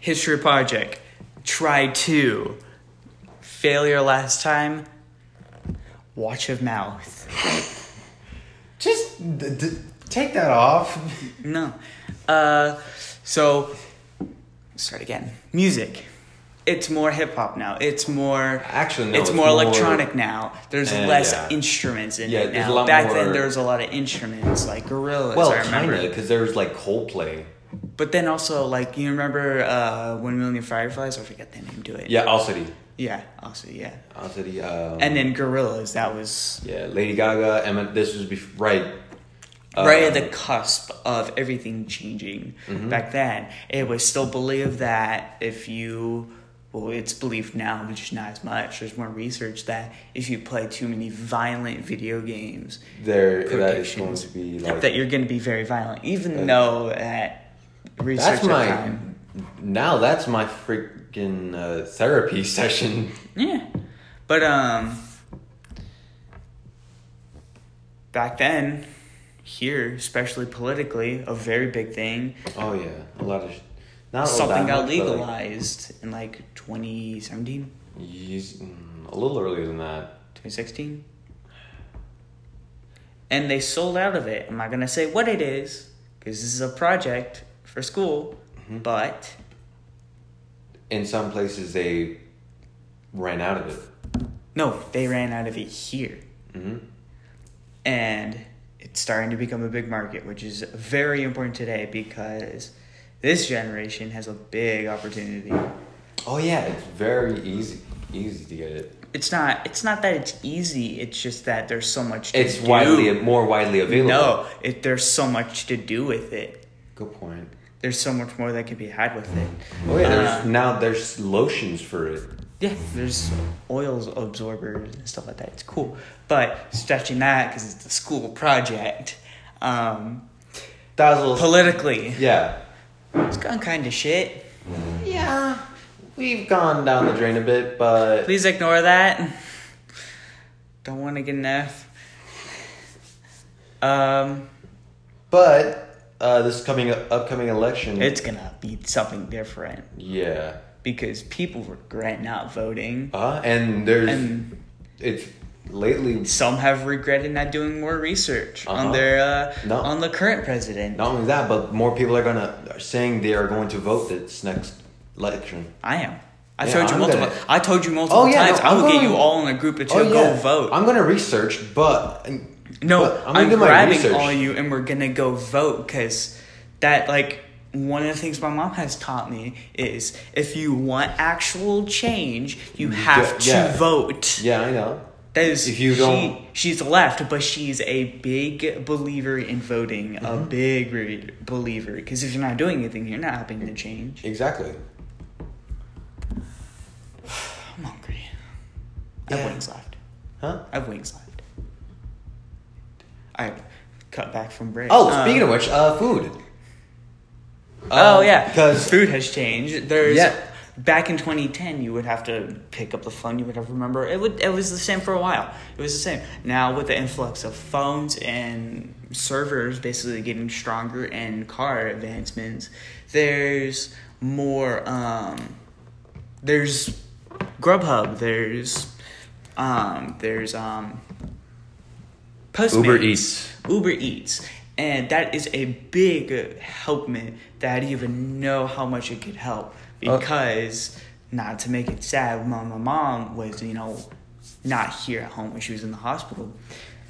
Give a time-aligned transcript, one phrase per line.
[0.00, 1.00] History project.
[1.44, 2.56] Try two.
[3.40, 4.84] Failure last time.
[6.14, 7.26] Watch of mouth.
[8.78, 9.76] Just d- d-
[10.08, 10.98] take that off.
[11.44, 11.72] No.
[12.28, 12.78] Uh,
[13.24, 13.74] so
[14.76, 15.32] start again.
[15.52, 16.04] Music.
[16.66, 17.78] It's more hip hop now.
[17.80, 18.62] It's more.
[18.66, 20.52] Actually, no, it's, it's more, more- electronic now.
[20.68, 21.48] There's Eh, less yeah.
[21.50, 22.74] instruments in Yeah, it there's a now.
[22.74, 25.34] lot Back more- then, there was a lot of instruments like Gorillaz.
[25.36, 25.94] Well, I remember.
[25.94, 27.44] kinda, because there was like Coldplay.
[28.00, 31.18] But then also, like, you remember uh, One Million Fireflies?
[31.18, 32.08] I forget the name to it.
[32.08, 32.66] Yeah, Owl City.
[32.96, 33.92] Yeah, also, yeah.
[34.16, 34.62] Owl City.
[34.62, 37.66] Um, And then Gorillaz, that was yeah, Lady Gaga.
[37.66, 37.92] Emma.
[37.92, 38.86] This was bef- right.
[39.76, 42.54] uh, right at the cusp of everything changing.
[42.68, 42.88] Mm-hmm.
[42.88, 46.30] Back then, it was still believed that if you,
[46.72, 48.80] well, it's believed now, but just not as much.
[48.80, 53.94] There's more research that if you play too many violent video games, There, that is
[53.94, 54.80] going to be like.
[54.80, 57.39] that you're going to be very violent, even Uh, though that
[58.02, 58.66] research that's my.
[58.66, 59.16] time.
[59.60, 63.12] Now that's my freaking uh, therapy session.
[63.36, 63.66] Yeah.
[64.26, 64.98] But um
[68.12, 68.86] back then,
[69.42, 72.34] here, especially politically, a very big thing.
[72.56, 72.88] Oh yeah,
[73.18, 73.52] a lot of.
[74.12, 79.66] Not Something got much, but, like, legalized in like 2017, years- mm, a little earlier
[79.66, 80.34] than that.
[80.34, 81.04] 2016.
[83.30, 84.46] And they sold out of it.
[84.48, 88.36] I'm not going to say what it is because this is a project for school,
[88.62, 88.78] Mm-hmm.
[88.78, 89.34] but
[90.90, 92.18] In some places, they
[93.12, 94.26] ran out of it.
[94.54, 96.18] no, they ran out of it here.
[96.54, 96.76] hmm
[97.84, 98.38] and
[98.78, 102.72] it's starting to become a big market, which is very important today because
[103.22, 105.50] this generation has a big opportunity.
[106.26, 107.80] Oh yeah, it's very easy,
[108.12, 108.96] easy to get it.
[109.14, 109.64] It's not.
[109.66, 111.00] It's not that it's easy.
[111.00, 112.32] It's just that there's so much.
[112.32, 112.46] To it.
[112.46, 112.68] It's do.
[112.68, 114.08] widely more widely available.
[114.10, 116.66] No, it, there's so much to do with it.
[116.94, 117.48] Good point.
[117.80, 119.48] There's so much more that can be had with it.
[119.88, 122.22] Oh yeah, there's Uh, now there's lotions for it.
[122.60, 123.30] Yeah, there's
[123.70, 125.48] oils absorbers and stuff like that.
[125.48, 125.96] It's cool,
[126.28, 129.16] but stretching that because it's a school project.
[129.62, 130.28] Um,
[130.98, 132.58] little politically, yeah.
[133.14, 134.44] it's gone kind of shit.
[135.04, 135.56] Yeah.
[136.16, 139.34] We've gone down the drain a bit, but Please ignore that.
[140.84, 141.88] Don't want to get enough.
[143.80, 144.50] Um,
[145.30, 145.89] but
[146.20, 148.00] uh, this coming upcoming election.
[148.02, 150.56] it's gonna be something different yeah.
[150.82, 153.10] because people regret not voting.
[153.14, 154.62] Uh, and there's And-
[154.98, 155.24] it's
[155.70, 158.76] lately Some have regretted not doing more research Uh-huh.
[158.86, 159.76] on their uh, No.
[159.80, 160.96] on the current president.
[160.98, 164.08] not only that, but more people are gonna are saying they are going to vote
[164.08, 164.74] this next
[165.16, 165.66] election.
[165.82, 166.14] I am.
[166.58, 167.26] I Yeah, told you I'm multiple.
[167.28, 168.58] gonna- I told you multiple Oh, yeah, times.
[168.58, 169.98] no, I will get you all in a group of two.
[169.98, 170.70] Oh, Go vote.
[170.74, 172.28] I'm gonna research, but
[172.82, 176.40] No, I'm, do grabbing all you and we're gonna go vote because
[176.80, 177.40] that like
[177.72, 182.58] one of the things my mom has taught me is if you want actual change,
[182.76, 183.76] you have to yeah.
[183.76, 184.40] vote.
[184.42, 185.00] Yeah, I know.
[185.34, 190.16] That is, If you don't- she's left, but she's a big believer in voting.
[190.16, 190.48] A Mm-hmm.
[190.48, 194.24] big re- believer because if you're not doing anything, you're not helping the change.
[194.24, 194.74] Exactly.
[197.78, 198.22] I'm hungry.
[199.28, 199.96] I have wings left.
[200.40, 200.60] Huh?
[200.72, 201.29] I have wings left.
[203.40, 203.52] I
[204.10, 204.88] cut back from break.
[204.90, 206.30] Oh, Um, speaking of which, uh, food.
[207.90, 209.88] Oh Um, yeah, because food has changed.
[209.88, 210.34] There's Yeah.
[210.76, 213.38] back in 2010, you would have to pick up the phone.
[213.38, 214.20] You would have to remember it.
[214.20, 215.50] Would it was the same for a while.
[215.78, 216.20] It was the same.
[216.44, 222.68] Now with the influx of phones and servers basically getting stronger and car advancements,
[223.12, 224.82] there's more.
[224.86, 225.56] Um,
[226.42, 227.00] there's
[227.62, 228.18] Grubhub.
[228.18, 228.92] There's
[229.56, 231.00] um, there's um,
[232.52, 232.74] Postmates.
[232.84, 233.52] Uber Eats.
[233.68, 234.48] Uber Eats.
[234.78, 239.36] And that is a big helpment that I didn't even know how much it could
[239.36, 239.74] help.
[240.06, 240.98] Uh, Because,
[241.30, 243.98] not to make it sad, my, my mom was, you know,
[244.64, 246.50] not here at home when she was in the hospital.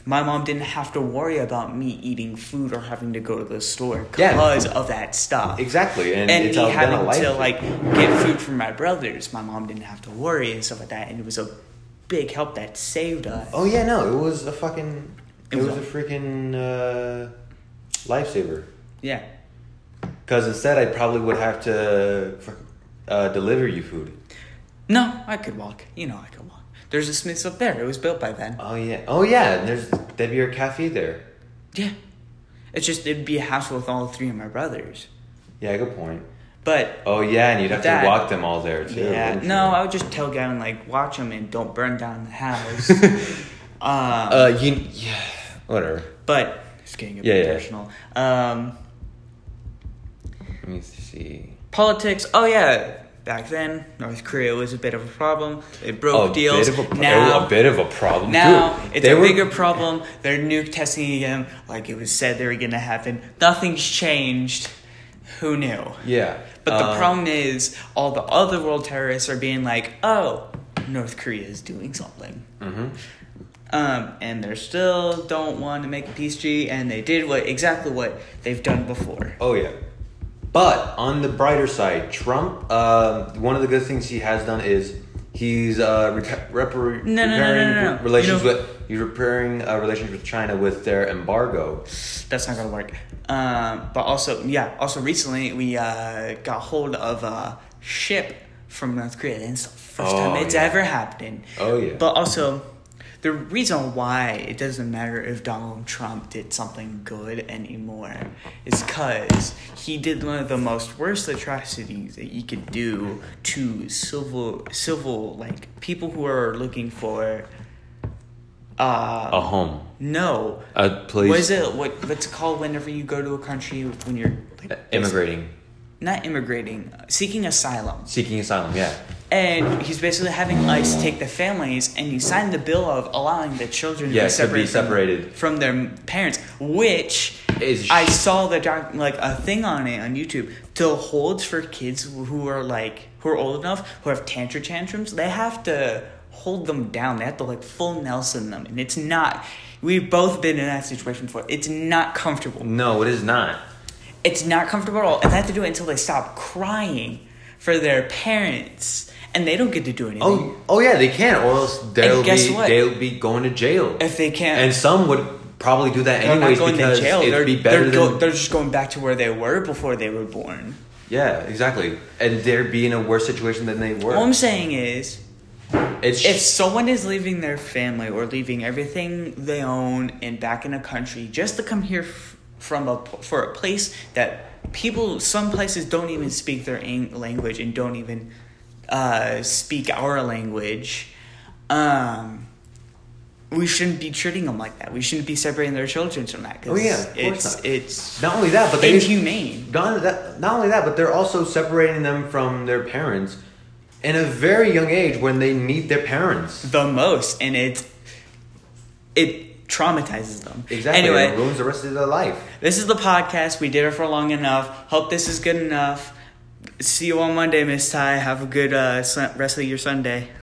[0.04, 3.44] My mom didn't have to worry about me eating food or having to go to
[3.44, 4.32] the store Yeah.
[4.32, 5.60] because of that stuff.
[5.60, 8.72] Exactly, and, And it's me a, been a having to like get food from my
[8.72, 11.48] brothers, my mom didn't have to worry and stuff like that, and it was a
[12.08, 13.48] big help that saved us.
[13.52, 15.16] Oh yeah, no, it was a fucking.
[15.50, 17.28] It, It was was a freaking uh,
[18.06, 18.64] lifesaver.
[19.02, 19.22] Yeah,
[20.24, 22.36] Because instead, I probably would have to
[23.08, 24.12] uh, deliver you food.
[24.88, 25.84] No, I could walk.
[25.96, 26.60] You know, I could walk.
[26.90, 27.80] There's a Smith's up there.
[27.80, 28.56] It was built by then.
[28.58, 29.54] Oh yeah, oh yeah.
[29.60, 31.20] And there's there'd be a cafe there.
[31.74, 31.90] Yeah.
[32.72, 35.06] It's just it'd be a hassle with all three of my brothers.
[35.60, 36.22] Yeah, good point.
[36.64, 39.00] But Oh yeah, and you'd have That- to walk them all there too.
[39.02, 39.48] yeah, you?
[39.48, 42.90] no, I would just tell Gavin like watch them and don't burn down the house.
[43.80, 45.22] um, Uh, you yeah,
[45.74, 46.02] whatever.
[46.26, 47.52] but it's getting a Yeah, bit yeah.
[47.54, 47.90] personal.
[48.16, 48.78] Um,
[50.62, 51.52] Let me see.
[51.70, 52.26] politics.
[52.34, 55.62] Oh yeah, back then North Korea was a bit of a problem.
[55.82, 56.68] They broke a deals.
[56.68, 58.90] bit of a, now a bit of a problem now too.
[58.94, 60.02] it's a were- bigger problem.
[60.22, 63.22] They're nuke testing again, like it was said they were gonna happen.
[63.40, 64.68] Nothing's changed.
[65.40, 65.92] Who knew?
[66.04, 70.48] Yeah, But the uh, problem is, all the other world terrorists are being like, "Oh,
[70.88, 72.90] North Korea is doing something," mhm.
[73.72, 77.46] Um, and they still don't want to make a peace treaty, and they did what
[77.46, 79.34] exactly what they've done before.
[79.40, 79.70] Oh yeah.
[80.52, 82.66] But on the brighter side, Trump.
[82.70, 84.96] Uh, one of the good things he has done is
[85.32, 89.62] he's uh, rep- repar- No, no, no, no, repairing relations You know- with he's repairing
[89.66, 91.84] uh, relations with China with their embargo.
[92.28, 92.92] That's not gonna work.
[93.28, 98.34] Um, but also, yeah, also recently we uh, got hold of a ship
[98.66, 100.62] from North Korea, and it's the first Oh, time it's yeah.
[100.64, 101.44] ever happened.
[101.60, 101.94] Oh yeah.
[101.96, 102.62] But also,
[103.22, 108.16] the reason why it doesn't matter if Donald Trump did something good anymore
[108.64, 113.88] is because he did one of the most worst atrocities that you could do to
[113.90, 117.44] civil, civil like people who are looking for.
[118.78, 121.74] Uh, a home, no, a place, what is it?
[121.74, 125.50] What what's it called whenever you go to a country when you're like, immigrating,
[126.00, 128.06] Not immigrating, seeking asylum.
[128.06, 128.74] seeking asylum.
[128.74, 128.96] Yeah.
[129.32, 133.56] And he's basically having ICE take the families, and he signed the bill of allowing
[133.58, 135.24] the children Yeah, to be be separated separated.
[135.34, 140.00] from, from their parents, which Is I saw the doc, like a thing on it
[140.00, 144.26] on YouTube to holds for kids who are like who are old enough who have
[144.26, 145.14] tantrum tantrums.
[145.14, 147.18] They have to hold them down.
[147.18, 149.44] They have to like full Nelson them, and it's not.
[149.82, 151.44] We've both been in that situation before.
[151.48, 152.64] It's not comfortable.
[152.64, 153.60] No, it is not.
[154.24, 157.20] It's not comfortable at all, and they have to do it until they stop crying
[157.58, 160.22] for their parents, and they don't get to do anything.
[160.22, 162.68] Oh, oh yeah, they can't, or else they'll be what?
[162.68, 163.96] they'll be going to jail.
[164.00, 165.26] if they can't, and some would
[165.58, 167.20] probably do that they're anyways not going because to jail.
[167.20, 169.60] it'd They're, be better they're, than go, they're just going back to where they were
[169.60, 170.74] before they were born.
[171.10, 171.98] yeah, exactly.
[172.18, 174.14] And they'd be in a worse situation than they were.
[174.16, 175.20] All I'm saying is,
[176.02, 180.72] it's if someone is leaving their family or leaving everything they own and back in
[180.74, 185.50] a country just to come here f- from a for a place that people some
[185.50, 188.30] places don't even speak their ang- language and don't even
[188.90, 191.08] uh, speak our language
[191.70, 192.46] um
[193.50, 194.92] we shouldn't be treating them like that.
[194.92, 196.62] We shouldn't be separating their children from that.
[196.62, 197.64] 'cause Oh, yeah, of course it's not.
[197.64, 199.70] it's not only that, but they inhumane.
[199.72, 203.36] not only that, not only that, but they're also separating them from their parents
[204.04, 206.62] in a very young age when they need their parents.
[206.62, 207.84] the most, and it's
[209.16, 210.64] it traumatizes them.
[210.70, 211.02] Exactly.
[211.02, 212.36] Anyway, it ruins the rest of their life.
[212.60, 213.60] This is the podcast.
[213.60, 214.68] We did it for long enough.
[214.88, 216.12] Hope this is good enough.
[216.80, 218.16] See you on Monday, Miss Ty.
[218.16, 219.04] Have a good uh,
[219.36, 220.30] rest of your Sunday.